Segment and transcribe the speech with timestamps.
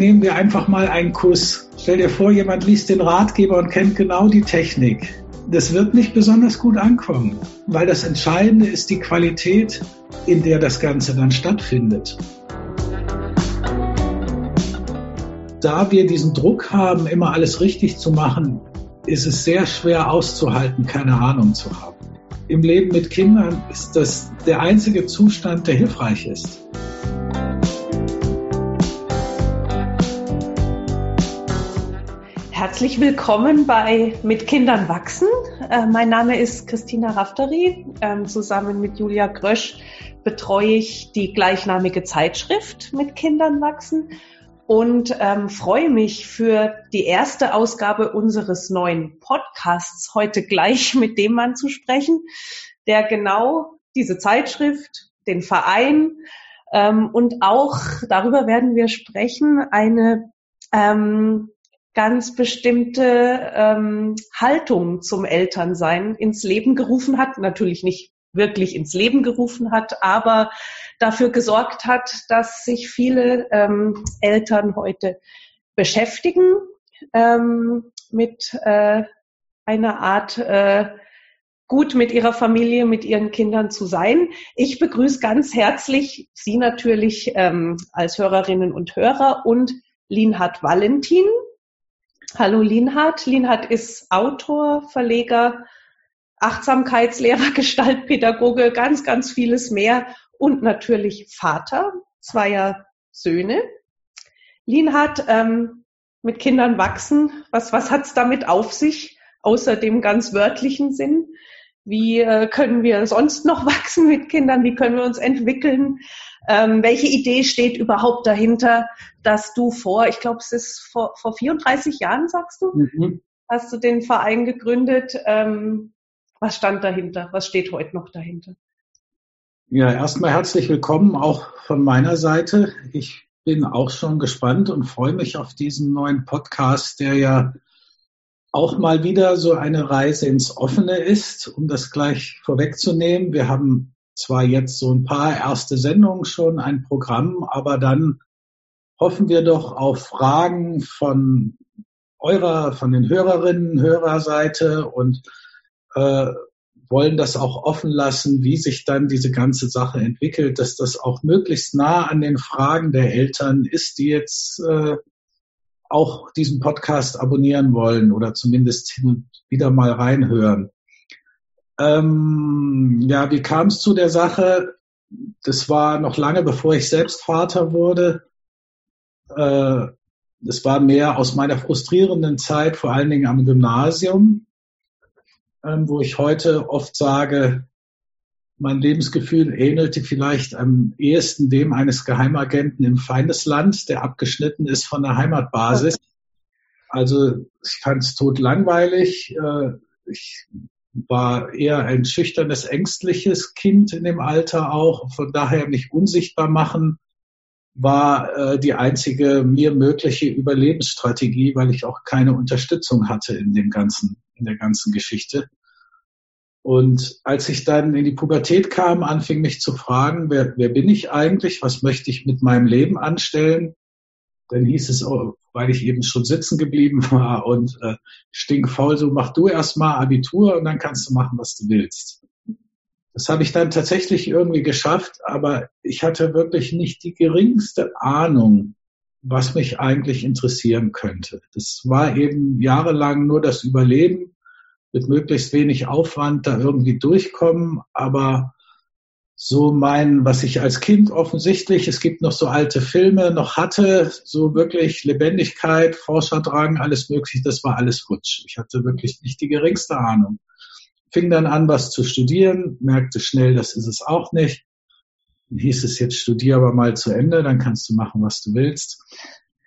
[0.00, 1.68] nehmen wir einfach mal einen Kuss.
[1.78, 5.14] Stell dir vor, jemand liest den Ratgeber und kennt genau die Technik.
[5.50, 9.80] Das wird nicht besonders gut ankommen, weil das Entscheidende ist die Qualität,
[10.26, 12.16] in der das Ganze dann stattfindet.
[15.60, 18.60] Da wir diesen Druck haben, immer alles richtig zu machen,
[19.06, 21.96] ist es sehr schwer auszuhalten, keine Ahnung zu haben.
[22.48, 26.60] Im Leben mit Kindern ist das der einzige Zustand, der hilfreich ist.
[32.70, 35.26] Herzlich willkommen bei Mit Kindern wachsen.
[35.68, 37.84] Äh, mein Name ist Christina Rafteri.
[38.00, 39.78] Ähm, zusammen mit Julia Grösch
[40.22, 44.10] betreue ich die gleichnamige Zeitschrift Mit Kindern wachsen
[44.68, 51.32] und ähm, freue mich für die erste Ausgabe unseres neuen Podcasts heute gleich mit dem
[51.32, 52.20] Mann zu sprechen,
[52.86, 56.12] der genau diese Zeitschrift, den Verein
[56.72, 60.30] ähm, und auch darüber werden wir sprechen, eine
[61.94, 67.38] ganz bestimmte ähm, Haltung zum Elternsein ins Leben gerufen hat.
[67.38, 70.50] Natürlich nicht wirklich ins Leben gerufen hat, aber
[70.98, 75.18] dafür gesorgt hat, dass sich viele ähm, Eltern heute
[75.74, 76.56] beschäftigen
[77.12, 79.02] ähm, mit äh,
[79.64, 80.90] einer Art äh,
[81.66, 84.28] gut mit ihrer Familie, mit ihren Kindern zu sein.
[84.56, 89.72] Ich begrüße ganz herzlich Sie natürlich ähm, als Hörerinnen und Hörer und
[90.08, 91.24] Linhard Valentin.
[92.38, 93.26] Hallo Linhard.
[93.26, 95.66] Linhard ist Autor, Verleger,
[96.36, 103.62] Achtsamkeitslehrer, Gestaltpädagoge, ganz, ganz vieles mehr und natürlich Vater zweier Söhne.
[104.64, 105.84] Linhard, ähm,
[106.22, 111.34] mit Kindern wachsen, was, was hat's damit auf sich, außer dem ganz wörtlichen Sinn?
[111.84, 114.64] Wie äh, können wir sonst noch wachsen mit Kindern?
[114.64, 115.98] Wie können wir uns entwickeln?
[116.48, 118.88] Ähm, welche Idee steht überhaupt dahinter,
[119.22, 123.20] dass du vor, ich glaube, es ist vor, vor 34 Jahren, sagst du, mhm.
[123.48, 125.14] hast du den Verein gegründet.
[125.26, 125.92] Ähm,
[126.40, 127.28] was stand dahinter?
[127.32, 128.54] Was steht heute noch dahinter?
[129.68, 132.72] Ja, erstmal herzlich willkommen auch von meiner Seite.
[132.92, 137.52] Ich bin auch schon gespannt und freue mich auf diesen neuen Podcast, der ja
[138.52, 143.32] auch mal wieder so eine Reise ins Offene ist, um das gleich vorwegzunehmen.
[143.32, 148.20] Wir haben zwar jetzt so ein paar erste Sendungen schon, ein Programm, aber dann
[148.98, 151.56] hoffen wir doch auf Fragen von
[152.18, 155.22] eurer, von den Hörerinnen, Hörerseite und
[155.94, 156.26] äh,
[156.90, 161.22] wollen das auch offen lassen, wie sich dann diese ganze Sache entwickelt, dass das auch
[161.22, 164.96] möglichst nah an den Fragen der Eltern ist, die jetzt äh,
[165.90, 169.02] auch diesen Podcast abonnieren wollen oder zumindest
[169.48, 170.70] wieder mal reinhören.
[171.78, 174.74] Ähm, ja, wie kam es zu der Sache?
[175.42, 178.22] Das war noch lange bevor ich selbst Vater wurde.
[179.30, 179.88] Äh,
[180.40, 184.46] das war mehr aus meiner frustrierenden Zeit, vor allen Dingen am Gymnasium,
[185.62, 187.66] äh, wo ich heute oft sage,
[188.60, 195.02] mein Lebensgefühl ähnelte vielleicht am ehesten dem eines Geheimagenten im Feindesland, der abgeschnitten ist von
[195.02, 195.96] der Heimatbasis.
[196.92, 199.32] Also ich fand es tot langweilig.
[199.36, 199.74] Äh,
[200.06, 200.48] ich
[200.92, 205.14] war eher ein schüchternes, ängstliches Kind in dem Alter auch.
[205.14, 206.98] Von daher mich unsichtbar machen
[207.74, 213.70] war äh, die einzige mir mögliche Überlebensstrategie, weil ich auch keine Unterstützung hatte in dem
[213.70, 215.48] ganzen, in der ganzen Geschichte.
[216.62, 220.88] Und als ich dann in die Pubertät kam, anfing mich zu fragen, wer, wer bin
[220.88, 221.62] ich eigentlich?
[221.62, 223.74] Was möchte ich mit meinem Leben anstellen?
[224.48, 227.94] Dann hieß es, oh, weil ich eben schon sitzen geblieben war und äh,
[228.30, 232.24] stinkfaul, so mach du erstmal Abitur und dann kannst du machen, was du willst.
[233.14, 238.76] Das habe ich dann tatsächlich irgendwie geschafft, aber ich hatte wirklich nicht die geringste Ahnung,
[239.22, 241.40] was mich eigentlich interessieren könnte.
[241.52, 244.36] Das war eben jahrelang nur das Überleben
[244.92, 248.54] mit möglichst wenig Aufwand da irgendwie durchkommen, aber
[249.42, 254.12] so mein, was ich als Kind offensichtlich, es gibt noch so alte Filme, noch hatte,
[254.24, 258.44] so wirklich Lebendigkeit, Forscherdrang, alles mögliche, das war alles futsch.
[258.46, 260.40] Ich hatte wirklich nicht die geringste Ahnung.
[261.10, 264.66] Fing dann an, was zu studieren, merkte schnell, das ist es auch nicht.
[265.48, 269.02] Hieß es jetzt, studier aber mal zu Ende, dann kannst du machen, was du willst.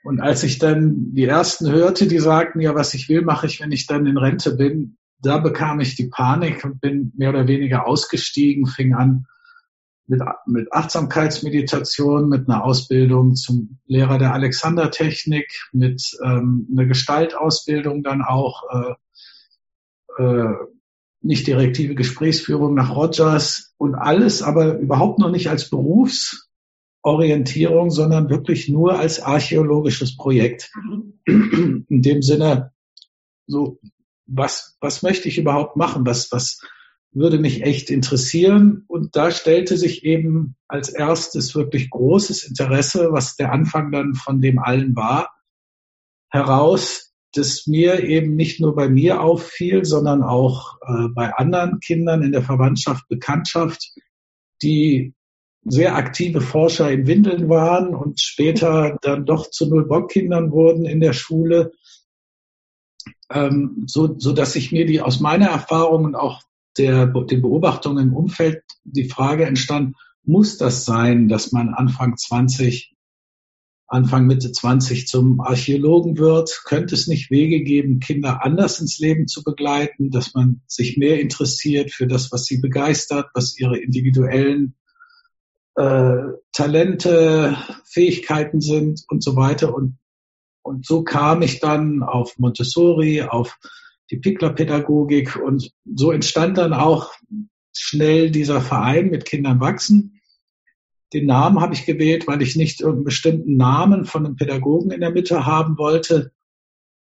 [0.03, 3.59] Und als ich dann die ersten hörte, die sagten, ja, was ich will, mache ich,
[3.59, 7.47] wenn ich dann in Rente bin, da bekam ich die Panik und bin mehr oder
[7.47, 9.25] weniger ausgestiegen, fing an,
[10.05, 18.21] mit, mit Achtsamkeitsmeditation, mit einer Ausbildung zum Lehrer der Alexandertechnik, mit ähm, einer Gestaltausbildung dann
[18.21, 18.63] auch,
[20.17, 20.53] äh, äh,
[21.21, 26.49] nicht direktive Gesprächsführung nach Rogers und alles, aber überhaupt noch nicht als Berufs
[27.01, 30.71] Orientierung, sondern wirklich nur als archäologisches Projekt.
[31.25, 32.71] In dem Sinne,
[33.45, 33.79] so,
[34.25, 36.05] was, was möchte ich überhaupt machen?
[36.05, 36.59] Was, was
[37.11, 38.85] würde mich echt interessieren?
[38.87, 44.41] Und da stellte sich eben als erstes wirklich großes Interesse, was der Anfang dann von
[44.41, 45.29] dem allen war,
[46.29, 52.21] heraus, das mir eben nicht nur bei mir auffiel, sondern auch äh, bei anderen Kindern
[52.23, 53.91] in der Verwandtschaft, Bekanntschaft,
[54.61, 55.13] die
[55.65, 61.13] sehr aktive Forscher in Windeln waren und später dann doch zu Null-Bock-Kindern wurden in der
[61.13, 61.71] Schule,
[63.29, 66.41] ähm, so, so dass ich mir die aus meiner Erfahrung und auch
[66.77, 72.93] der, den Beobachtungen im Umfeld die Frage entstand, muss das sein, dass man Anfang 20
[73.93, 79.27] Anfang Mitte 20 zum Archäologen wird, könnte es nicht Wege geben, Kinder anders ins Leben
[79.27, 84.75] zu begleiten, dass man sich mehr interessiert für das, was sie begeistert, was ihre individuellen
[85.75, 86.23] äh,
[86.53, 87.55] Talente,
[87.85, 89.75] Fähigkeiten sind und so weiter.
[89.75, 89.99] Und,
[90.63, 93.59] und so kam ich dann auf Montessori, auf
[94.09, 97.11] die Pickler-Pädagogik und so entstand dann auch
[97.75, 100.19] schnell dieser Verein mit Kindern wachsen
[101.13, 105.01] den Namen habe ich gewählt, weil ich nicht irgendeinen bestimmten Namen von einem Pädagogen in
[105.01, 106.31] der Mitte haben wollte,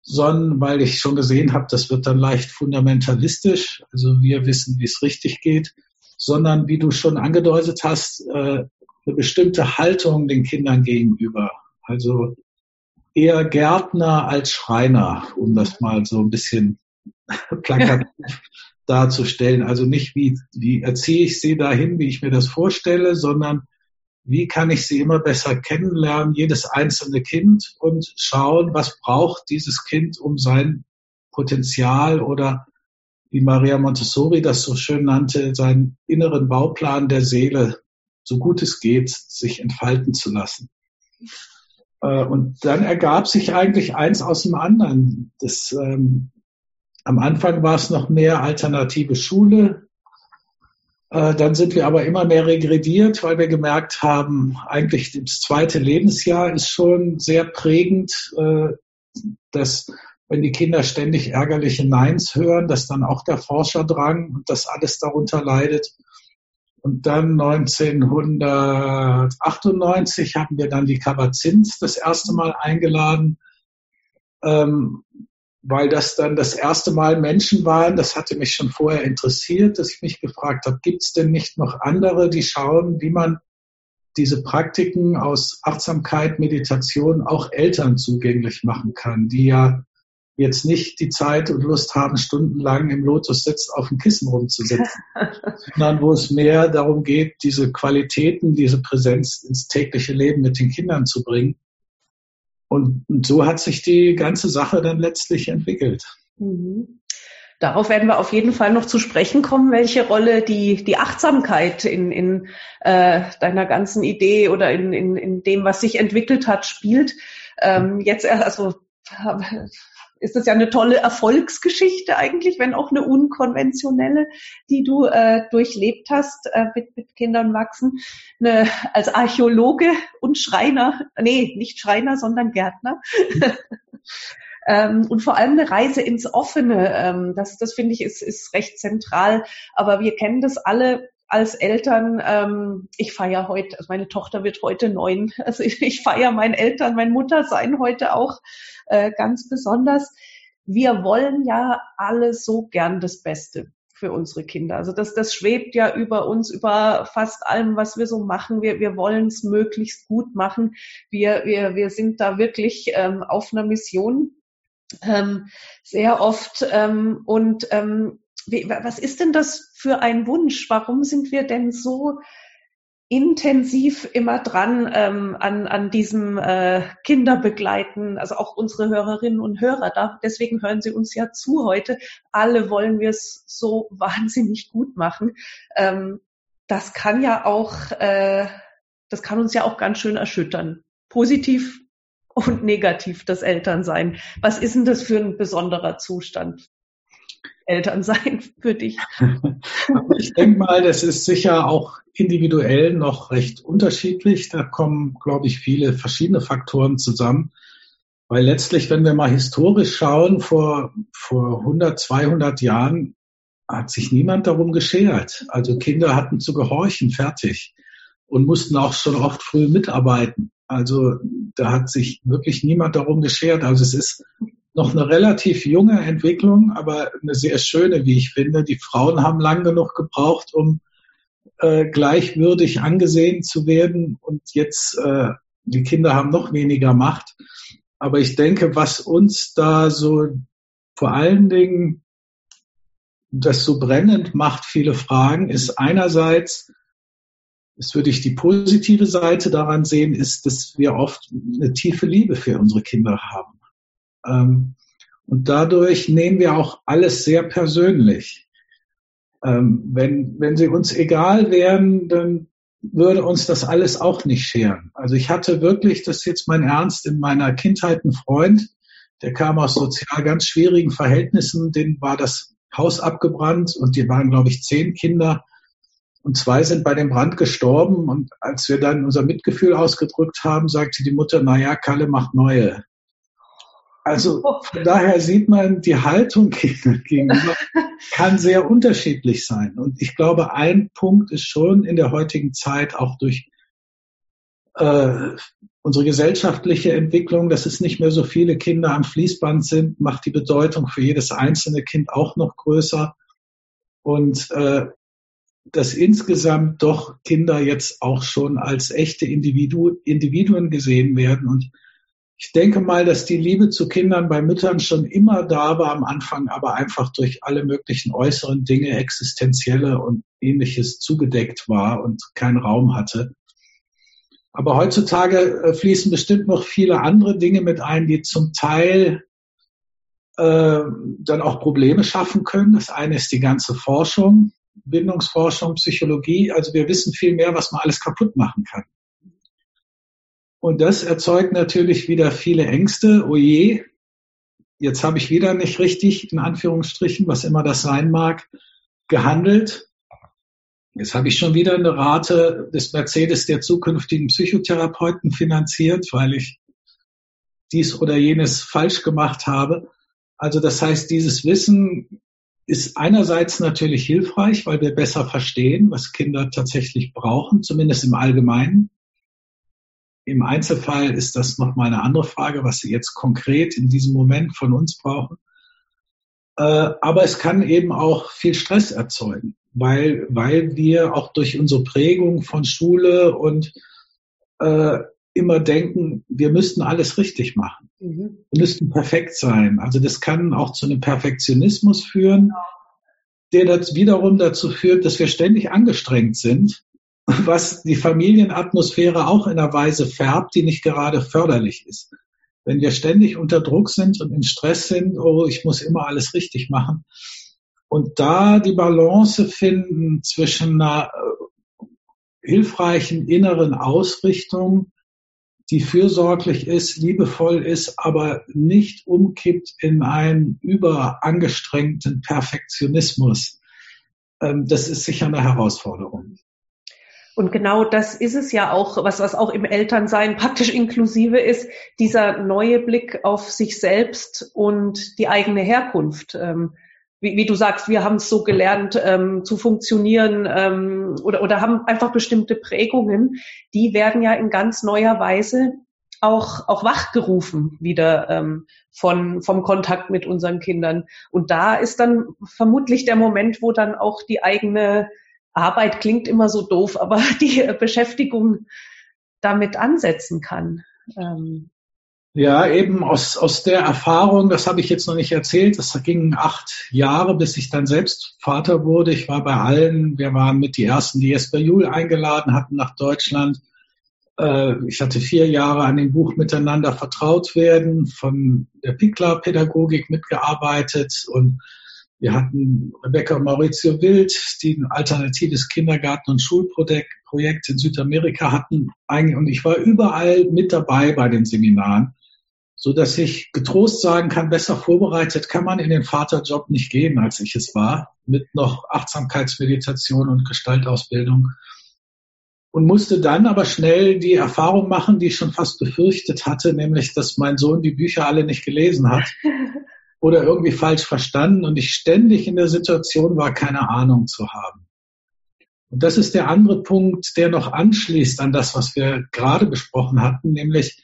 [0.03, 3.83] sondern weil ich schon gesehen habe, das wird dann leicht fundamentalistisch.
[3.91, 5.75] Also wir wissen, wie es richtig geht,
[6.17, 8.65] sondern wie du schon angedeutet hast, äh,
[9.05, 11.51] eine bestimmte Haltung den Kindern gegenüber.
[11.83, 12.37] Also
[13.17, 16.79] eher Gärtner als Schreiner, um das mal so ein bisschen
[17.63, 18.43] plakativ
[18.85, 19.63] darzustellen.
[19.63, 23.63] Also nicht wie, wie erziehe ich sie dahin, wie ich mir das vorstelle, sondern
[24.25, 29.85] wie kann ich sie immer besser kennenlernen, jedes einzelne Kind und schauen, was braucht dieses
[29.85, 30.85] Kind, um sein
[31.31, 32.67] Potenzial oder
[33.31, 37.81] wie Maria Montessori das so schön nannte, seinen inneren Bauplan der Seele,
[38.25, 40.69] so gut es geht, sich entfalten zu lassen.
[42.01, 45.33] Äh, und dann ergab sich eigentlich eins aus dem anderen.
[45.41, 46.31] Das, ähm,
[47.05, 49.87] am Anfang war es noch mehr alternative Schule,
[51.11, 55.79] äh, dann sind wir aber immer mehr regrediert, weil wir gemerkt haben, eigentlich das zweite
[55.79, 58.69] Lebensjahr ist schon sehr prägend, äh,
[59.53, 59.87] dass
[60.29, 64.99] wenn die Kinder ständig ärgerliche Neins hören, dass dann auch der Forscherdrang und das alles
[64.99, 65.93] darunter leidet.
[66.87, 73.39] Und dann 1998 haben wir dann die Kabazins das erste Mal eingeladen.
[74.45, 75.03] Ähm,
[75.63, 79.95] weil das dann das erste Mal Menschen waren, das hatte mich schon vorher interessiert, dass
[79.95, 83.39] ich mich gefragt habe, gibt es denn nicht noch andere, die schauen, wie man
[84.17, 89.83] diese Praktiken aus Achtsamkeit, Meditation auch Eltern zugänglich machen kann, die ja
[90.37, 95.03] jetzt nicht die Zeit und Lust haben, stundenlang im Lotus sitzt auf dem Kissen rumzusitzen,
[95.75, 100.71] sondern wo es mehr darum geht, diese Qualitäten, diese Präsenz ins tägliche Leben mit den
[100.71, 101.57] Kindern zu bringen.
[102.69, 106.05] Und, so hat sich die ganze Sache dann letztlich entwickelt.
[106.37, 107.01] Mhm.
[107.59, 111.87] Darauf werden wir auf jeden Fall noch zu sprechen kommen, welche Rolle die, die Achtsamkeit
[111.87, 112.49] in, in
[112.81, 117.15] äh, deiner ganzen Idee oder in, in, in dem, was sich entwickelt hat, spielt.
[117.63, 118.75] Ähm, jetzt also
[120.21, 124.29] ist das ja eine tolle Erfolgsgeschichte eigentlich, wenn auch eine unkonventionelle,
[124.71, 127.99] die du äh, durchlebt hast äh, mit, mit Kindern wachsen.
[128.41, 129.91] Eine, als Archäologe
[130.21, 133.01] und Schreiner, nee, nicht Schreiner, sondern Gärtner.
[134.67, 138.55] ähm, und vor allem eine Reise ins Offene, ähm, das, das finde ich ist, ist
[138.55, 139.45] recht zentral.
[139.75, 144.61] Aber wir kennen das alle als Eltern, ähm, ich feiere heute, also meine Tochter wird
[144.63, 148.41] heute neun, also ich, ich feiere meinen Eltern, mein Muttersein heute auch
[148.87, 150.15] äh, ganz besonders.
[150.65, 154.77] Wir wollen ja alle so gern das Beste für unsere Kinder.
[154.77, 158.61] Also das, das schwebt ja über uns, über fast allem, was wir so machen.
[158.61, 160.75] Wir, wir wollen es möglichst gut machen.
[161.11, 164.33] Wir, wir, wir sind da wirklich ähm, auf einer Mission
[165.03, 165.47] ähm,
[165.83, 166.67] sehr oft.
[166.71, 170.69] Ähm, und ähm, was ist denn das für ein Wunsch?
[170.71, 172.21] Warum sind wir denn so
[173.09, 179.91] intensiv immer dran ähm, an, an diesem äh, Kinderbegleiten, also auch unsere Hörerinnen und Hörer.
[179.95, 181.99] Da, deswegen hören sie uns ja zu heute.
[182.33, 185.37] Alle wollen wir es so wahnsinnig gut machen.
[185.77, 186.21] Ähm,
[186.67, 188.49] das kann ja auch, äh,
[189.09, 190.83] das kann uns ja auch ganz schön erschüttern.
[191.09, 191.79] Positiv
[192.35, 194.17] und negativ das Elternsein.
[194.41, 196.69] Was ist denn das für ein besonderer Zustand?
[197.67, 198.97] Eltern sein für dich?
[200.19, 204.49] ich denke mal, das ist sicher auch individuell noch recht unterschiedlich.
[204.49, 207.53] Da kommen, glaube ich, viele verschiedene Faktoren zusammen.
[208.29, 213.15] Weil letztlich, wenn wir mal historisch schauen, vor, vor 100, 200 Jahren
[213.69, 215.45] hat sich niemand darum geschert.
[215.49, 217.75] Also Kinder hatten zu gehorchen, fertig.
[218.27, 220.51] und mussten auch schon oft früh mitarbeiten.
[220.67, 221.15] Also
[221.55, 223.63] da hat sich wirklich niemand darum geschert.
[223.63, 224.25] Also es ist
[224.77, 228.63] noch eine relativ junge Entwicklung, aber eine sehr schöne, wie ich finde.
[228.63, 230.81] Die Frauen haben lang genug gebraucht, um
[231.59, 235.31] äh, gleichwürdig angesehen zu werden und jetzt äh,
[235.65, 237.35] die Kinder haben noch weniger Macht.
[237.99, 240.29] Aber ich denke, was uns da so
[240.95, 242.05] vor allen Dingen
[243.31, 246.71] das so brennend macht, viele Fragen, ist einerseits,
[247.77, 252.37] das würde ich die positive Seite daran sehen, ist, dass wir oft eine tiefe Liebe
[252.37, 253.56] für unsere Kinder haben.
[254.27, 254.75] Ähm,
[255.27, 258.49] und dadurch nehmen wir auch alles sehr persönlich.
[259.45, 262.49] Ähm, wenn, wenn sie uns egal wären, dann
[262.81, 264.91] würde uns das alles auch nicht scheren.
[264.95, 268.69] Also ich hatte wirklich, das ist jetzt mein Ernst, in meiner Kindheit einen Freund,
[269.23, 274.31] der kam aus sozial ganz schwierigen Verhältnissen, denen war das Haus abgebrannt und die waren,
[274.31, 275.45] glaube ich, zehn Kinder
[276.27, 278.09] und zwei sind bei dem Brand gestorben.
[278.09, 282.35] Und als wir dann unser Mitgefühl ausgedrückt haben, sagte die Mutter, na ja, Kalle macht
[282.35, 282.83] neue.
[284.07, 287.57] Also von daher sieht man, die Haltung gegenüber
[288.13, 289.75] kann sehr unterschiedlich sein.
[289.79, 293.49] Und ich glaube, ein Punkt ist schon in der heutigen Zeit auch durch
[294.75, 295.31] äh,
[295.83, 300.31] unsere gesellschaftliche Entwicklung, dass es nicht mehr so viele Kinder am Fließband sind, macht die
[300.31, 303.17] Bedeutung für jedes einzelne Kind auch noch größer.
[304.03, 304.87] Und äh,
[305.73, 311.73] dass insgesamt doch Kinder jetzt auch schon als echte Individu Individuen gesehen werden und
[312.39, 316.05] ich denke mal, dass die Liebe zu Kindern bei Müttern schon immer da war am
[316.05, 322.59] Anfang, aber einfach durch alle möglichen äußeren Dinge, existenzielle und ähnliches zugedeckt war und keinen
[322.59, 323.33] Raum hatte.
[324.53, 329.23] Aber heutzutage äh, fließen bestimmt noch viele andere Dinge mit ein, die zum Teil
[330.37, 330.81] äh,
[331.19, 332.75] dann auch Probleme schaffen können.
[332.75, 334.53] Das eine ist die ganze Forschung,
[334.85, 336.53] Bindungsforschung, Psychologie.
[336.53, 338.85] Also wir wissen viel mehr, was man alles kaputt machen kann.
[340.67, 343.25] Und das erzeugt natürlich wieder viele Ängste.
[343.29, 343.85] Oh je,
[344.81, 348.49] jetzt habe ich wieder nicht richtig, in Anführungsstrichen, was immer das sein mag,
[349.07, 349.89] gehandelt.
[350.95, 356.59] Jetzt habe ich schon wieder eine Rate des Mercedes der zukünftigen Psychotherapeuten finanziert, weil ich
[357.71, 359.89] dies oder jenes falsch gemacht habe.
[360.37, 362.21] Also das heißt, dieses Wissen
[362.67, 368.91] ist einerseits natürlich hilfreich, weil wir besser verstehen, was Kinder tatsächlich brauchen, zumindest im Allgemeinen.
[370.27, 374.57] Im Einzelfall ist das nochmal eine andere Frage, was sie jetzt konkret in diesem Moment
[374.57, 375.37] von uns brauchen.
[376.57, 381.85] Äh, aber es kann eben auch viel Stress erzeugen, weil, weil wir auch durch unsere
[381.85, 383.73] Prägung von Schule und
[384.59, 384.99] äh,
[385.33, 387.89] immer denken, wir müssten alles richtig machen.
[388.01, 388.39] Mhm.
[388.51, 389.79] Wir müssten perfekt sein.
[389.79, 392.51] Also das kann auch zu einem Perfektionismus führen,
[393.53, 396.83] der das wiederum dazu führt, dass wir ständig angestrengt sind
[397.27, 402.13] was die Familienatmosphäre auch in einer Weise färbt, die nicht gerade förderlich ist.
[402.65, 406.35] Wenn wir ständig unter Druck sind und in Stress sind, oh, ich muss immer alles
[406.35, 407.05] richtig machen.
[407.89, 411.85] Und da die Balance finden zwischen einer äh,
[412.43, 414.93] hilfreichen inneren Ausrichtung,
[415.71, 423.61] die fürsorglich ist, liebevoll ist, aber nicht umkippt in einen überangestrengten Perfektionismus.
[424.41, 426.37] Ähm, das ist sicher eine Herausforderung.
[427.37, 431.69] Und genau das ist es ja auch, was, was auch im Elternsein praktisch inklusive ist,
[431.99, 436.35] dieser neue Blick auf sich selbst und die eigene Herkunft.
[436.35, 436.77] Ähm,
[437.21, 441.61] wie, wie, du sagst, wir haben es so gelernt ähm, zu funktionieren ähm, oder, oder
[441.61, 443.35] haben einfach bestimmte Prägungen,
[443.75, 445.75] die werden ja in ganz neuer Weise
[446.23, 451.05] auch, auch wachgerufen wieder ähm, von, vom Kontakt mit unseren Kindern.
[451.31, 455.11] Und da ist dann vermutlich der Moment, wo dann auch die eigene
[455.57, 458.67] Arbeit klingt immer so doof, aber die Beschäftigung
[459.41, 460.85] damit ansetzen kann.
[461.19, 461.71] Ähm.
[462.35, 466.35] Ja, eben aus, aus der Erfahrung, das habe ich jetzt noch nicht erzählt, das ging
[466.37, 469.13] acht Jahre, bis ich dann selbst Vater wurde.
[469.13, 472.95] Ich war bei allen, wir waren mit die ersten, die Jesper Juhl eingeladen hatten nach
[472.95, 473.59] Deutschland.
[474.39, 481.25] Äh, ich hatte vier Jahre an dem Buch Miteinander vertraut werden, von der Pikler-Pädagogik mitgearbeitet
[481.29, 481.63] und
[482.19, 484.33] wir hatten Rebecca und Maurizio Wild,
[484.63, 488.89] die ein alternatives Kindergarten- und Schulprojekt in Südamerika hatten.
[489.09, 492.15] Und ich war überall mit dabei bei den Seminaren,
[492.75, 497.19] so dass ich getrost sagen kann, besser vorbereitet kann man in den Vaterjob nicht gehen,
[497.19, 501.49] als ich es war, mit noch Achtsamkeitsmeditation und Gestaltausbildung.
[502.71, 507.15] Und musste dann aber schnell die Erfahrung machen, die ich schon fast befürchtet hatte, nämlich,
[507.15, 509.25] dass mein Sohn die Bücher alle nicht gelesen hat
[510.27, 514.89] oder irgendwie falsch verstanden und ich ständig in der Situation war, keine Ahnung zu haben.
[515.89, 520.21] Und das ist der andere Punkt, der noch anschließt an das, was wir gerade besprochen
[520.21, 521.01] hatten, nämlich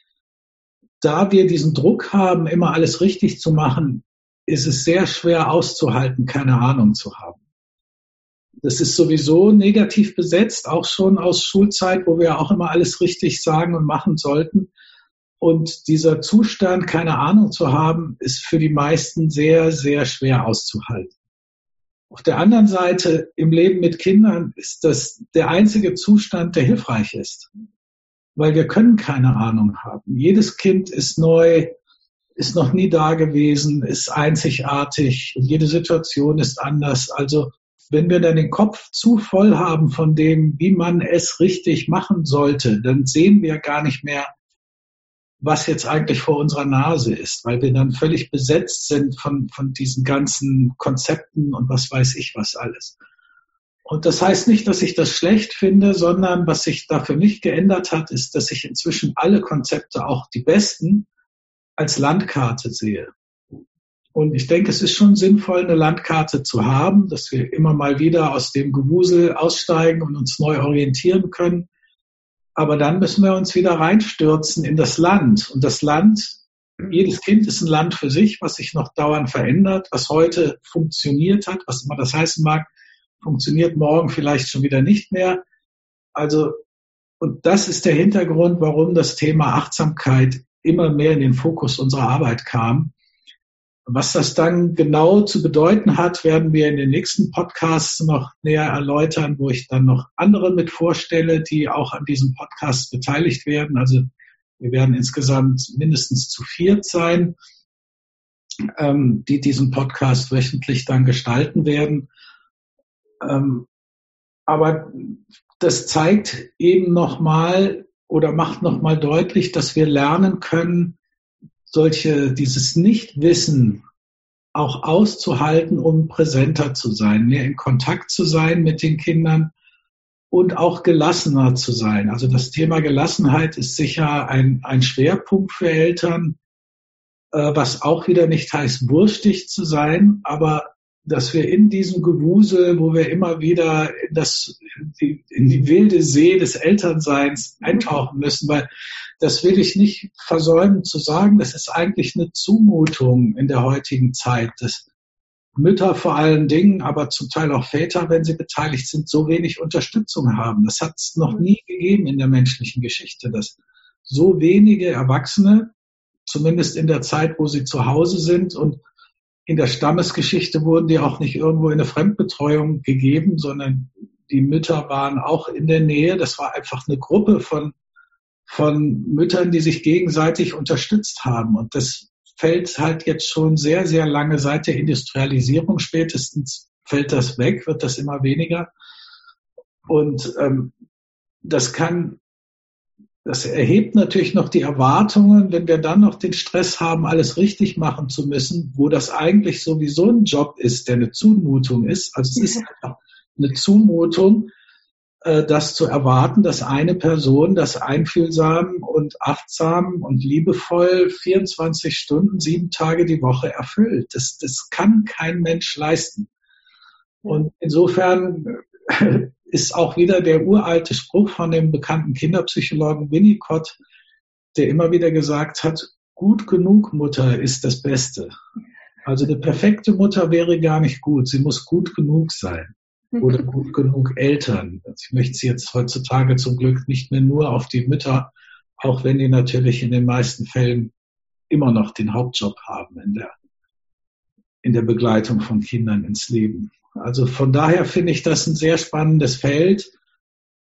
[1.00, 4.02] da wir diesen Druck haben, immer alles richtig zu machen,
[4.44, 7.40] ist es sehr schwer auszuhalten, keine Ahnung zu haben.
[8.60, 13.40] Das ist sowieso negativ besetzt, auch schon aus Schulzeit, wo wir auch immer alles richtig
[13.40, 14.72] sagen und machen sollten.
[15.42, 21.16] Und dieser Zustand, keine Ahnung zu haben, ist für die meisten sehr, sehr schwer auszuhalten.
[22.10, 27.14] Auf der anderen Seite, im Leben mit Kindern ist das der einzige Zustand, der hilfreich
[27.14, 27.50] ist.
[28.36, 30.16] Weil wir können keine Ahnung haben.
[30.16, 31.66] Jedes Kind ist neu,
[32.36, 37.10] ist noch nie da gewesen, ist einzigartig und jede Situation ist anders.
[37.10, 37.50] Also
[37.90, 42.24] wenn wir dann den Kopf zu voll haben von dem, wie man es richtig machen
[42.26, 44.24] sollte, dann sehen wir gar nicht mehr,
[45.42, 49.72] was jetzt eigentlich vor unserer Nase ist, weil wir dann völlig besetzt sind von, von
[49.72, 52.96] diesen ganzen Konzepten und was weiß ich was alles.
[53.82, 57.40] Und das heißt nicht, dass ich das schlecht finde, sondern was sich da für mich
[57.40, 61.06] geändert hat, ist, dass ich inzwischen alle Konzepte, auch die besten,
[61.74, 63.08] als Landkarte sehe.
[64.12, 67.98] Und ich denke, es ist schon sinnvoll, eine Landkarte zu haben, dass wir immer mal
[67.98, 71.68] wieder aus dem Gewusel aussteigen und uns neu orientieren können
[72.54, 75.50] aber dann müssen wir uns wieder reinstürzen in das Land.
[75.50, 76.36] Und das Land,
[76.90, 81.46] jedes Kind ist ein Land für sich, was sich noch dauernd verändert, was heute funktioniert
[81.46, 82.66] hat, was immer das heißen mag,
[83.22, 85.44] funktioniert morgen vielleicht schon wieder nicht mehr.
[86.12, 86.52] Also,
[87.18, 92.08] und das ist der Hintergrund, warum das Thema Achtsamkeit immer mehr in den Fokus unserer
[92.08, 92.92] Arbeit kam.
[93.84, 98.64] Was das dann genau zu bedeuten hat, werden wir in den nächsten Podcasts noch näher
[98.64, 103.76] erläutern, wo ich dann noch andere mit vorstelle, die auch an diesem Podcast beteiligt werden.
[103.76, 104.02] Also
[104.60, 107.34] wir werden insgesamt mindestens zu viert sein,
[108.78, 112.08] ähm, die diesen Podcast wöchentlich dann gestalten werden.
[113.20, 113.66] Ähm,
[114.44, 114.92] aber
[115.58, 120.98] das zeigt eben nochmal oder macht nochmal deutlich, dass wir lernen können,
[121.72, 123.84] solche, dieses Nichtwissen
[124.52, 129.50] auch auszuhalten, um präsenter zu sein, mehr in Kontakt zu sein mit den Kindern
[130.28, 132.10] und auch gelassener zu sein.
[132.10, 136.36] Also das Thema Gelassenheit ist sicher ein, ein Schwerpunkt für Eltern,
[137.32, 140.72] äh, was auch wieder nicht heißt, wurstig zu sein, aber
[141.04, 144.58] dass wir in diesem Gewusel, wo wir immer wieder in, das,
[145.00, 148.68] die, in die wilde See des Elternseins eintauchen müssen, weil
[149.20, 154.14] das will ich nicht versäumen zu sagen, das ist eigentlich eine Zumutung in der heutigen
[154.14, 154.88] Zeit, dass
[155.54, 159.60] Mütter vor allen Dingen, aber zum Teil auch Väter, wenn sie beteiligt sind, so wenig
[159.60, 160.64] Unterstützung haben.
[160.64, 163.58] Das hat es noch nie gegeben in der menschlichen Geschichte, dass
[164.02, 165.70] so wenige Erwachsene,
[166.24, 168.78] zumindest in der Zeit, wo sie zu Hause sind und
[169.44, 173.90] in der Stammesgeschichte wurden die auch nicht irgendwo in eine Fremdbetreuung gegeben, sondern
[174.30, 176.16] die Mütter waren auch in der Nähe.
[176.16, 177.72] Das war einfach eine Gruppe von,
[178.46, 181.56] von Müttern, die sich gegenseitig unterstützt haben.
[181.56, 187.38] Und das fällt halt jetzt schon sehr, sehr lange seit der Industrialisierung spätestens fällt das
[187.38, 188.68] weg, wird das immer weniger.
[189.88, 190.72] Und ähm,
[191.42, 192.20] das kann
[193.24, 197.76] das erhebt natürlich noch die Erwartungen, wenn wir dann noch den Stress haben, alles richtig
[197.76, 202.16] machen zu müssen, wo das eigentlich sowieso ein Job ist, der eine Zumutung ist.
[202.16, 202.96] Also es ist einfach
[203.38, 204.50] eine Zumutung,
[205.24, 212.40] äh, das zu erwarten, dass eine Person das einfühlsam und achtsam und liebevoll 24 Stunden,
[212.40, 214.08] sieben Tage die Woche erfüllt.
[214.14, 216.28] Das, das kann kein Mensch leisten.
[217.22, 218.44] Und insofern
[219.44, 223.78] ist auch wieder der uralte Spruch von dem bekannten Kinderpsychologen Winnicott,
[224.56, 225.80] der immer wieder gesagt hat,
[226.14, 228.28] gut genug Mutter ist das Beste.
[229.04, 231.28] Also eine perfekte Mutter wäre gar nicht gut.
[231.28, 232.74] Sie muss gut genug sein
[233.20, 234.80] oder gut genug Eltern.
[234.84, 238.32] Also ich möchte sie jetzt heutzutage zum Glück nicht mehr nur auf die Mütter,
[238.76, 240.92] auch wenn die natürlich in den meisten Fällen
[241.48, 243.30] immer noch den Hauptjob haben in der,
[244.62, 246.70] in der Begleitung von Kindern ins Leben.
[246.94, 249.90] Also von daher finde ich das ein sehr spannendes Feld.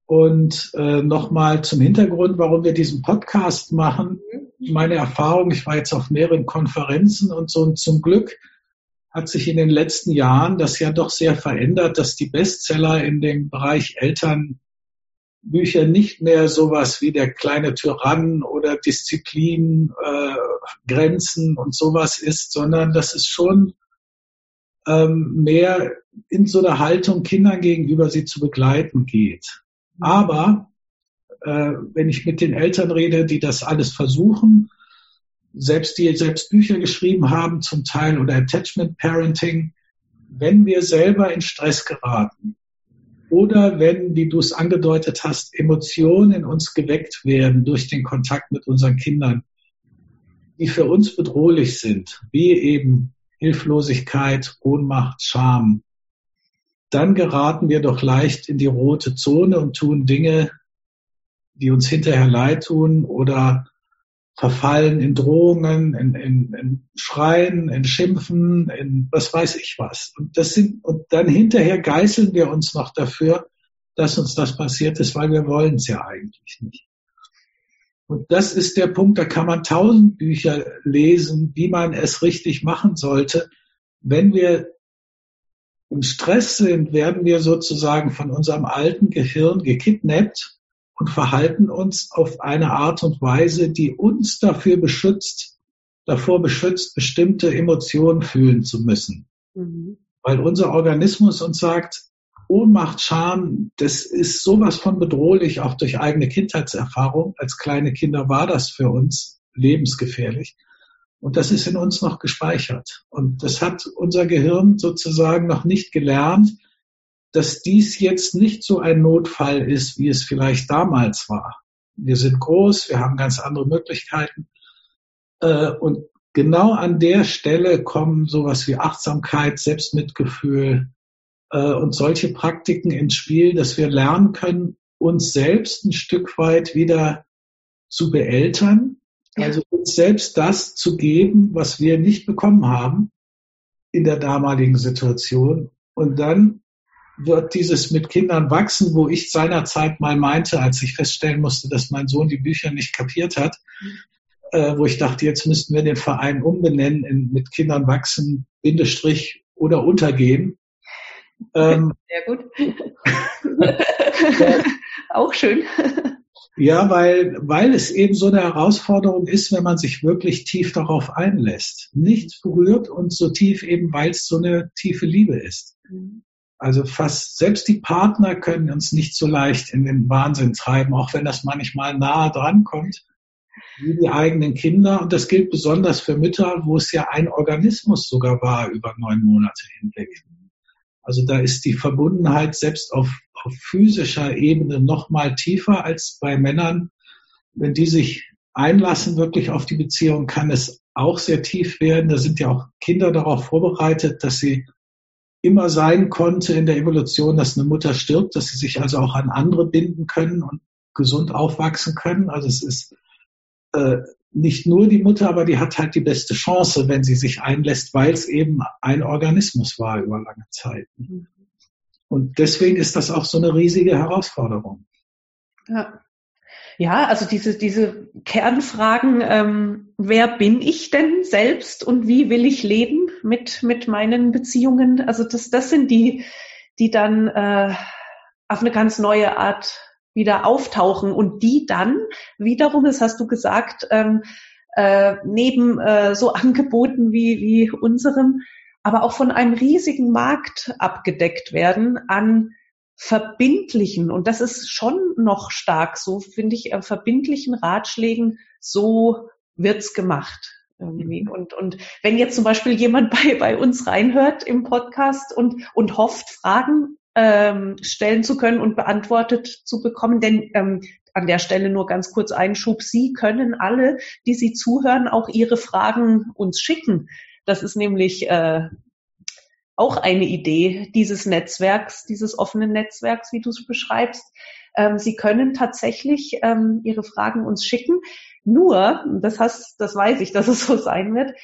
[0.09, 4.20] Und äh, nochmal zum Hintergrund, warum wir diesen Podcast machen.
[4.61, 8.37] Meine Erfahrung, ich war jetzt auf mehreren Konferenzen und so und zum Glück
[9.16, 13.22] hat sich in den letzten Jahren das ja doch sehr verändert, dass die Bestseller in
[13.22, 20.35] dem Bereich Elternbücher nicht mehr sowas wie der kleine Tyrann oder Disziplin, äh,
[20.87, 23.72] Grenzen und sowas ist, sondern dass es schon
[24.87, 25.92] ähm, mehr
[26.29, 29.62] in so einer Haltung Kindern gegenüber sie zu begleiten geht.
[29.98, 30.70] Aber
[31.40, 34.68] äh, wenn ich mit den Eltern rede, die das alles versuchen,
[35.57, 39.73] selbst die selbst Bücher geschrieben haben zum Teil oder Attachment Parenting,
[40.29, 42.57] wenn wir selber in Stress geraten,
[43.29, 48.53] oder wenn, wie du es angedeutet hast, Emotionen in uns geweckt werden durch den Kontakt
[48.53, 49.42] mit unseren Kindern,
[50.59, 55.83] die für uns bedrohlich sind, wie eben Hilflosigkeit, Ohnmacht, Scham,
[56.90, 60.51] dann geraten wir doch leicht in die rote Zone und tun Dinge,
[61.55, 63.66] die uns hinterher leid tun oder
[64.37, 70.12] verfallen in Drohungen, in, in, in Schreien, in Schimpfen, in was weiß ich was.
[70.18, 73.46] Und das sind, und dann hinterher geißeln wir uns noch dafür,
[73.94, 76.87] dass uns das passiert ist, weil wir wollen es ja eigentlich nicht.
[78.07, 82.62] Und das ist der Punkt, da kann man tausend Bücher lesen, wie man es richtig
[82.62, 83.49] machen sollte.
[84.01, 84.68] Wenn wir
[85.88, 90.56] im Stress sind, werden wir sozusagen von unserem alten Gehirn gekidnappt
[90.98, 95.59] und verhalten uns auf eine Art und Weise, die uns dafür beschützt,
[96.06, 99.28] davor beschützt, bestimmte Emotionen fühlen zu müssen.
[99.54, 99.98] Mhm.
[100.22, 102.02] Weil unser Organismus uns sagt,
[102.48, 107.35] Ohnmacht, Scham, das ist sowas von bedrohlich, auch durch eigene Kindheitserfahrung.
[107.38, 110.56] Als kleine Kinder war das für uns lebensgefährlich.
[111.18, 113.04] Und das ist in uns noch gespeichert.
[113.09, 116.52] Und das hat unser Gehirn sozusagen noch nicht gelernt,
[117.37, 121.61] dass dies jetzt nicht so ein Notfall ist, wie es vielleicht damals war.
[121.94, 124.49] Wir sind groß, wir haben ganz andere Möglichkeiten.
[125.40, 130.88] Äh, und genau an der Stelle kommen sowas wie Achtsamkeit, Selbstmitgefühl
[131.51, 136.75] äh, und solche Praktiken ins Spiel, dass wir lernen können, uns selbst ein Stück weit
[136.75, 137.27] wieder
[137.90, 138.96] zu beeltern,
[139.35, 143.11] also uns selbst das zu geben, was wir nicht bekommen haben
[143.92, 145.70] in der damaligen Situation.
[145.92, 146.62] Und dann
[147.18, 151.90] wird dieses mit Kindern wachsen, wo ich seinerzeit mal meinte, als ich feststellen musste, dass
[151.90, 153.57] mein Sohn die Bücher nicht kapiert hat,
[154.52, 159.44] äh, wo ich dachte, jetzt müssten wir den Verein umbenennen in mit Kindern wachsen, Bindestrich
[159.55, 160.59] oder untergehen.
[161.55, 162.44] Ähm, Sehr gut.
[165.11, 165.62] Auch schön.
[166.59, 171.11] Ja, weil, weil es eben so eine Herausforderung ist, wenn man sich wirklich tief darauf
[171.11, 171.90] einlässt.
[171.92, 175.76] Nichts berührt uns so tief eben, weil es so eine tiefe Liebe ist.
[175.90, 176.22] Mhm.
[176.59, 181.12] Also fast selbst die Partner können uns nicht so leicht in den Wahnsinn treiben, auch
[181.12, 183.05] wenn das manchmal nahe dran kommt,
[183.79, 185.03] wie die eigenen Kinder.
[185.03, 189.23] Und das gilt besonders für Mütter, wo es ja ein Organismus sogar war über neun
[189.23, 190.09] Monate hinweg.
[191.03, 196.38] Also da ist die Verbundenheit selbst auf, auf physischer Ebene noch mal tiefer als bei
[196.38, 196.90] Männern.
[197.55, 202.09] Wenn die sich einlassen wirklich auf die Beziehung, kann es auch sehr tief werden.
[202.09, 204.66] Da sind ja auch Kinder darauf vorbereitet, dass sie
[205.46, 209.14] immer sein konnte in der Evolution, dass eine Mutter stirbt, dass sie sich also auch
[209.14, 210.61] an andere binden können und
[210.94, 212.28] gesund aufwachsen können.
[212.28, 212.94] Also es ist
[213.72, 213.98] äh,
[214.32, 217.94] nicht nur die Mutter, aber die hat halt die beste Chance, wenn sie sich einlässt,
[217.94, 220.88] weil es eben ein Organismus war über lange Zeit.
[222.09, 224.87] Und deswegen ist das auch so eine riesige Herausforderung.
[225.68, 226.00] Ja.
[226.78, 232.62] Ja, also diese, diese Kernfragen, ähm, wer bin ich denn selbst und wie will ich
[232.62, 235.00] leben mit, mit meinen Beziehungen?
[235.00, 236.24] Also das, das sind die,
[236.78, 237.74] die dann äh,
[238.48, 239.80] auf eine ganz neue Art
[240.12, 241.98] wieder auftauchen und die dann
[242.38, 244.22] wiederum, das hast du gesagt, ähm,
[244.76, 248.42] äh, neben äh, so Angeboten wie, wie unserem,
[248.82, 252.50] aber auch von einem riesigen Markt abgedeckt werden an
[252.96, 259.94] verbindlichen, und das ist schon noch stark so, finde ich, äh, verbindlichen Ratschlägen, so wird's
[259.94, 260.52] gemacht.
[260.78, 261.22] Irgendwie.
[261.22, 261.30] Mhm.
[261.30, 265.96] Und, und wenn jetzt zum Beispiel jemand bei, bei uns reinhört im Podcast und, und
[265.96, 270.20] hofft, Fragen ähm, stellen zu können und beantwortet zu bekommen.
[270.20, 270.80] Denn ähm,
[271.14, 272.82] an der Stelle nur ganz kurz Einschub.
[272.82, 277.09] Sie können alle, die Sie zuhören, auch Ihre Fragen uns schicken.
[277.46, 278.68] Das ist nämlich äh,
[279.76, 284.24] auch eine Idee dieses Netzwerks, dieses offenen Netzwerks, wie du es beschreibst.
[284.74, 288.00] Ähm, Sie können tatsächlich ähm, Ihre Fragen uns schicken.
[288.44, 291.34] Nur, das, hast, das weiß ich, dass es so sein wird,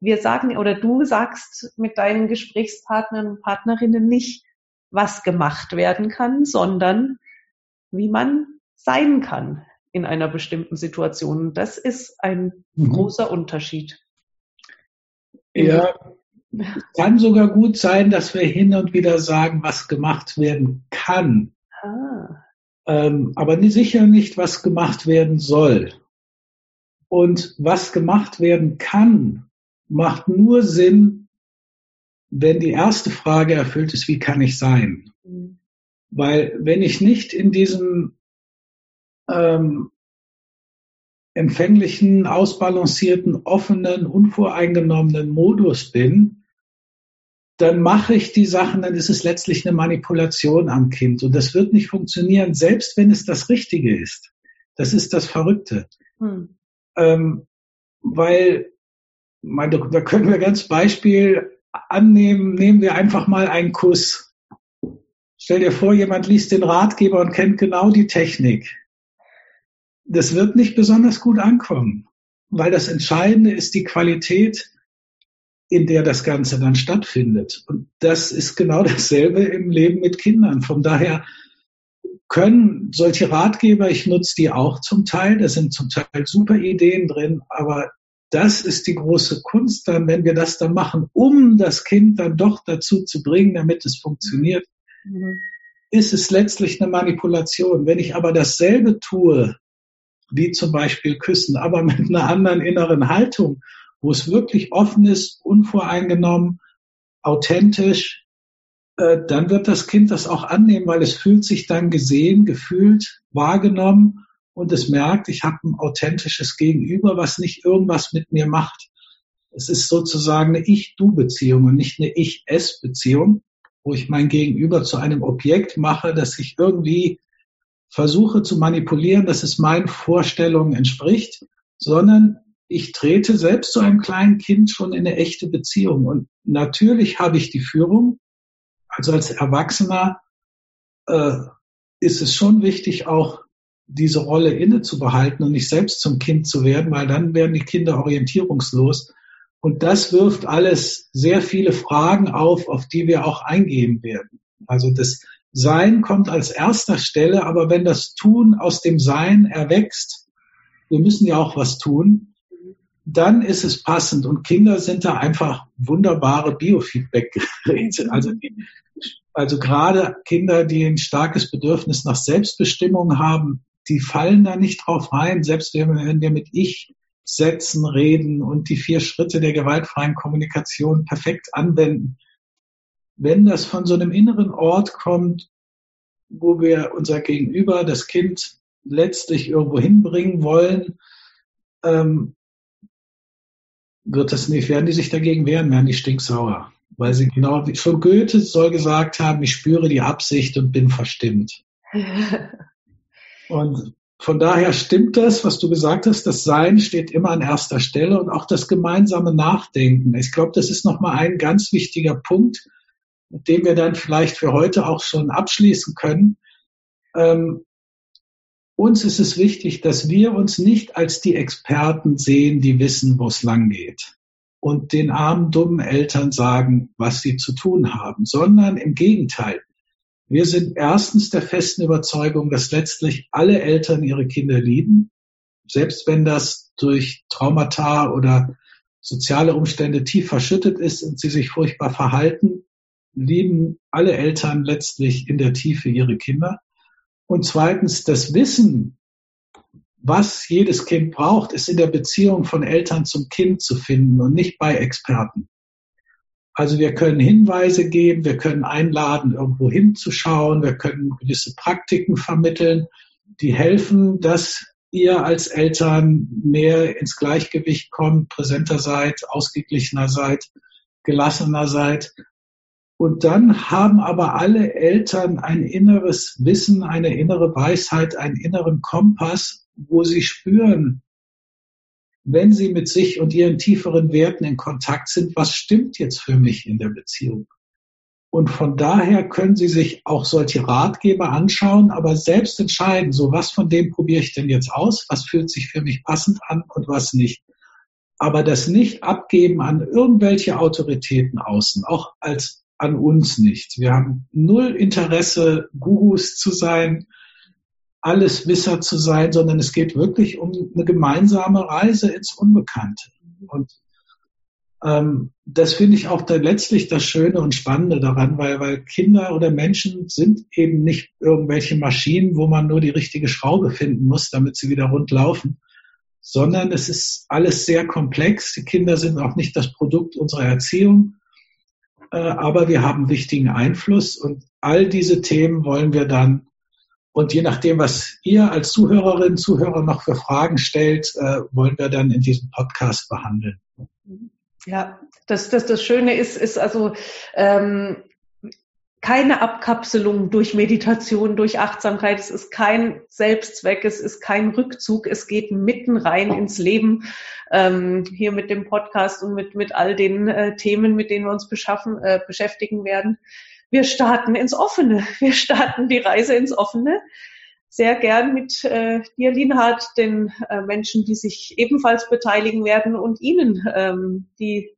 [0.00, 4.44] wir sagen oder du sagst mit deinen Gesprächspartnern und Partnerinnen nicht,
[4.90, 7.18] was gemacht werden kann, sondern
[7.90, 11.54] wie man sein kann in einer bestimmten Situation.
[11.54, 12.92] Das ist ein mhm.
[12.92, 13.98] großer Unterschied.
[15.54, 15.94] Ja,
[16.96, 21.52] kann sogar gut sein, dass wir hin und wieder sagen, was gemacht werden kann.
[21.82, 22.44] Ah.
[22.86, 25.92] Ähm, aber sicher nicht, was gemacht werden soll.
[27.08, 29.46] Und was gemacht werden kann,
[29.88, 31.28] macht nur Sinn,
[32.30, 35.12] wenn die erste Frage erfüllt ist, wie kann ich sein?
[35.22, 35.58] Mhm.
[36.10, 38.16] Weil wenn ich nicht in diesem
[39.30, 39.90] ähm,
[41.34, 46.43] empfänglichen, ausbalancierten, offenen, unvoreingenommenen Modus bin,
[47.56, 51.22] dann mache ich die Sachen, dann ist es letztlich eine Manipulation am Kind.
[51.22, 54.32] Und das wird nicht funktionieren, selbst wenn es das Richtige ist.
[54.76, 55.88] Das ist das Verrückte.
[56.18, 56.56] Hm.
[56.96, 57.46] Ähm,
[58.00, 58.72] weil,
[59.42, 64.34] meine, da können wir ganz Beispiel annehmen, nehmen wir einfach mal einen Kuss.
[65.36, 68.76] Stell dir vor, jemand liest den Ratgeber und kennt genau die Technik.
[70.04, 72.08] Das wird nicht besonders gut ankommen,
[72.50, 74.70] weil das Entscheidende ist die Qualität
[75.68, 77.64] in der das Ganze dann stattfindet.
[77.66, 80.62] Und das ist genau dasselbe im Leben mit Kindern.
[80.62, 81.24] Von daher
[82.28, 87.06] können solche Ratgeber, ich nutze die auch zum Teil, da sind zum Teil super Ideen
[87.06, 87.90] drin, aber
[88.30, 92.36] das ist die große Kunst dann, wenn wir das dann machen, um das Kind dann
[92.36, 94.66] doch dazu zu bringen, damit es funktioniert,
[95.04, 95.38] mhm.
[95.92, 97.86] ist es letztlich eine Manipulation.
[97.86, 99.54] Wenn ich aber dasselbe tue,
[100.32, 103.60] wie zum Beispiel Küssen, aber mit einer anderen inneren Haltung,
[104.04, 106.60] wo es wirklich offen ist, unvoreingenommen,
[107.22, 108.26] authentisch,
[108.98, 113.22] äh, dann wird das Kind das auch annehmen, weil es fühlt sich dann gesehen, gefühlt,
[113.30, 118.90] wahrgenommen und es merkt, ich habe ein authentisches Gegenüber, was nicht irgendwas mit mir macht.
[119.52, 123.42] Es ist sozusagen eine Ich-Du-Beziehung und nicht eine Ich-Es-Beziehung,
[123.84, 127.20] wo ich mein Gegenüber zu einem Objekt mache, das ich irgendwie
[127.88, 131.46] versuche zu manipulieren, dass es meinen Vorstellungen entspricht,
[131.78, 136.06] sondern ich trete selbst zu einem kleinen Kind schon in eine echte Beziehung.
[136.06, 138.18] Und natürlich habe ich die Führung.
[138.88, 140.20] Also als Erwachsener
[141.06, 141.36] äh,
[142.00, 143.42] ist es schon wichtig, auch
[143.86, 147.52] diese Rolle inne zu behalten und nicht selbst zum Kind zu werden, weil dann werden
[147.52, 149.12] die Kinder orientierungslos.
[149.60, 154.40] Und das wirft alles sehr viele Fragen auf, auf die wir auch eingehen werden.
[154.66, 155.20] Also das
[155.52, 160.28] Sein kommt als erster Stelle, aber wenn das Tun aus dem Sein erwächst,
[160.88, 162.33] wir müssen ja auch was tun,
[163.04, 164.26] dann ist es passend.
[164.26, 168.10] Und Kinder sind da einfach wunderbare Biofeedback-Geräte.
[168.10, 168.32] Also,
[169.32, 175.12] also gerade Kinder, die ein starkes Bedürfnis nach Selbstbestimmung haben, die fallen da nicht drauf
[175.12, 181.04] rein, selbst wenn wir mit Ich setzen, reden und die vier Schritte der gewaltfreien Kommunikation
[181.04, 182.16] perfekt anwenden.
[183.16, 185.48] Wenn das von so einem inneren Ort kommt,
[186.28, 190.98] wo wir unser Gegenüber, das Kind, letztlich irgendwo hinbringen wollen,
[191.82, 192.34] ähm,
[194.04, 196.72] wird das nicht, werden die sich dagegen wehren, werden die stinksauer.
[196.96, 200.88] Weil sie genau, wie schon Goethe soll gesagt haben, ich spüre die Absicht und bin
[200.88, 201.64] verstimmt.
[203.48, 207.80] und von daher stimmt das, was du gesagt hast, das Sein steht immer an erster
[207.80, 210.14] Stelle und auch das gemeinsame Nachdenken.
[210.14, 212.64] Ich glaube, das ist nochmal ein ganz wichtiger Punkt,
[213.28, 216.36] mit dem wir dann vielleicht für heute auch schon abschließen können.
[217.16, 217.64] Ähm,
[218.76, 223.28] uns ist es wichtig, dass wir uns nicht als die Experten sehen, die wissen, wo
[223.28, 224.16] es lang geht
[224.64, 229.60] und den armen, dummen Eltern sagen, was sie zu tun haben, sondern im Gegenteil.
[230.26, 235.10] Wir sind erstens der festen Überzeugung, dass letztlich alle Eltern ihre Kinder lieben,
[235.68, 238.56] selbst wenn das durch Traumata oder
[239.02, 242.64] soziale Umstände tief verschüttet ist und sie sich furchtbar verhalten,
[243.12, 246.60] lieben alle Eltern letztlich in der Tiefe ihre Kinder.
[247.26, 248.98] Und zweitens, das Wissen,
[249.96, 254.34] was jedes Kind braucht, ist in der Beziehung von Eltern zum Kind zu finden und
[254.34, 255.48] nicht bei Experten.
[256.52, 262.86] Also wir können Hinweise geben, wir können einladen, irgendwo hinzuschauen, wir können gewisse Praktiken vermitteln,
[263.40, 270.48] die helfen, dass ihr als Eltern mehr ins Gleichgewicht kommt, präsenter seid, ausgeglichener seid,
[271.02, 272.14] gelassener seid.
[273.04, 279.68] Und dann haben aber alle Eltern ein inneres Wissen, eine innere Weisheit, einen inneren Kompass,
[279.76, 281.02] wo sie spüren,
[282.24, 286.36] wenn sie mit sich und ihren tieferen Werten in Kontakt sind, was stimmt jetzt für
[286.38, 287.46] mich in der Beziehung?
[288.30, 293.50] Und von daher können Sie sich auch solche Ratgeber anschauen, aber selbst entscheiden, so was
[293.50, 296.88] von dem probiere ich denn jetzt aus, was fühlt sich für mich passend an und
[296.88, 297.42] was nicht.
[298.16, 303.78] Aber das nicht abgeben an irgendwelche Autoritäten außen, auch als an uns nicht.
[303.78, 307.06] Wir haben null Interesse, Gurus zu sein,
[308.00, 313.04] alles Wisser zu sein, sondern es geht wirklich um eine gemeinsame Reise ins Unbekannte.
[313.46, 313.72] Und
[314.84, 319.34] ähm, das finde ich auch da letztlich das Schöne und Spannende daran, weil, weil Kinder
[319.34, 324.28] oder Menschen sind eben nicht irgendwelche Maschinen, wo man nur die richtige Schraube finden muss,
[324.28, 325.58] damit sie wieder rund laufen,
[326.20, 328.52] sondern es ist alles sehr komplex.
[328.52, 331.14] Die Kinder sind auch nicht das Produkt unserer Erziehung,
[332.20, 336.46] aber wir haben wichtigen Einfluss und all diese Themen wollen wir dann
[337.14, 341.88] und je nachdem, was ihr als Zuhörerinnen, Zuhörer noch für Fragen stellt, äh, wollen wir
[341.88, 343.60] dann in diesem Podcast behandeln.
[344.66, 344.98] Ja,
[345.28, 346.94] das, das, das Schöne ist, ist also
[347.34, 348.02] ähm,
[349.04, 352.18] keine Abkapselung durch Meditation, durch Achtsamkeit.
[352.18, 355.06] Es ist kein Selbstzweck, es ist kein Rückzug.
[355.06, 357.04] Es geht mitten rein ins Leben.
[357.52, 361.32] Ähm, hier mit dem Podcast und mit, mit all den äh, Themen, mit denen wir
[361.32, 363.18] uns beschaffen, äh, beschäftigen werden.
[363.70, 365.06] Wir starten ins Offene.
[365.18, 367.02] Wir starten die Reise ins Offene
[367.68, 373.20] sehr gern mit äh, dir, Linhard, den äh, Menschen, die sich ebenfalls beteiligen werden und
[373.20, 374.73] Ihnen, ähm, die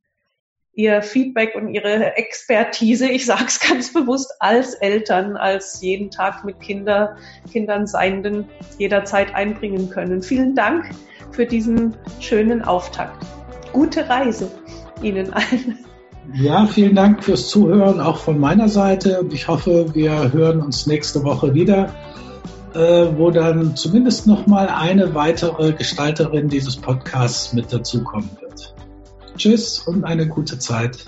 [0.77, 6.45] Ihr Feedback und Ihre Expertise, ich sage es ganz bewusst, als Eltern, als jeden Tag
[6.45, 7.17] mit Kinder,
[7.51, 10.23] Kindern Seienden jederzeit einbringen können.
[10.23, 10.91] Vielen Dank
[11.33, 13.27] für diesen schönen Auftakt.
[13.73, 14.51] Gute Reise
[15.03, 15.79] Ihnen allen.
[16.35, 19.25] Ja, vielen Dank fürs Zuhören, auch von meiner Seite.
[19.33, 21.91] Ich hoffe, wir hören uns nächste Woche wieder
[22.77, 28.75] äh, wo dann zumindest noch mal eine weitere Gestalterin dieses Podcasts mit dazukommen wird.
[29.37, 30.99] Tschüss und eine gute Zeit.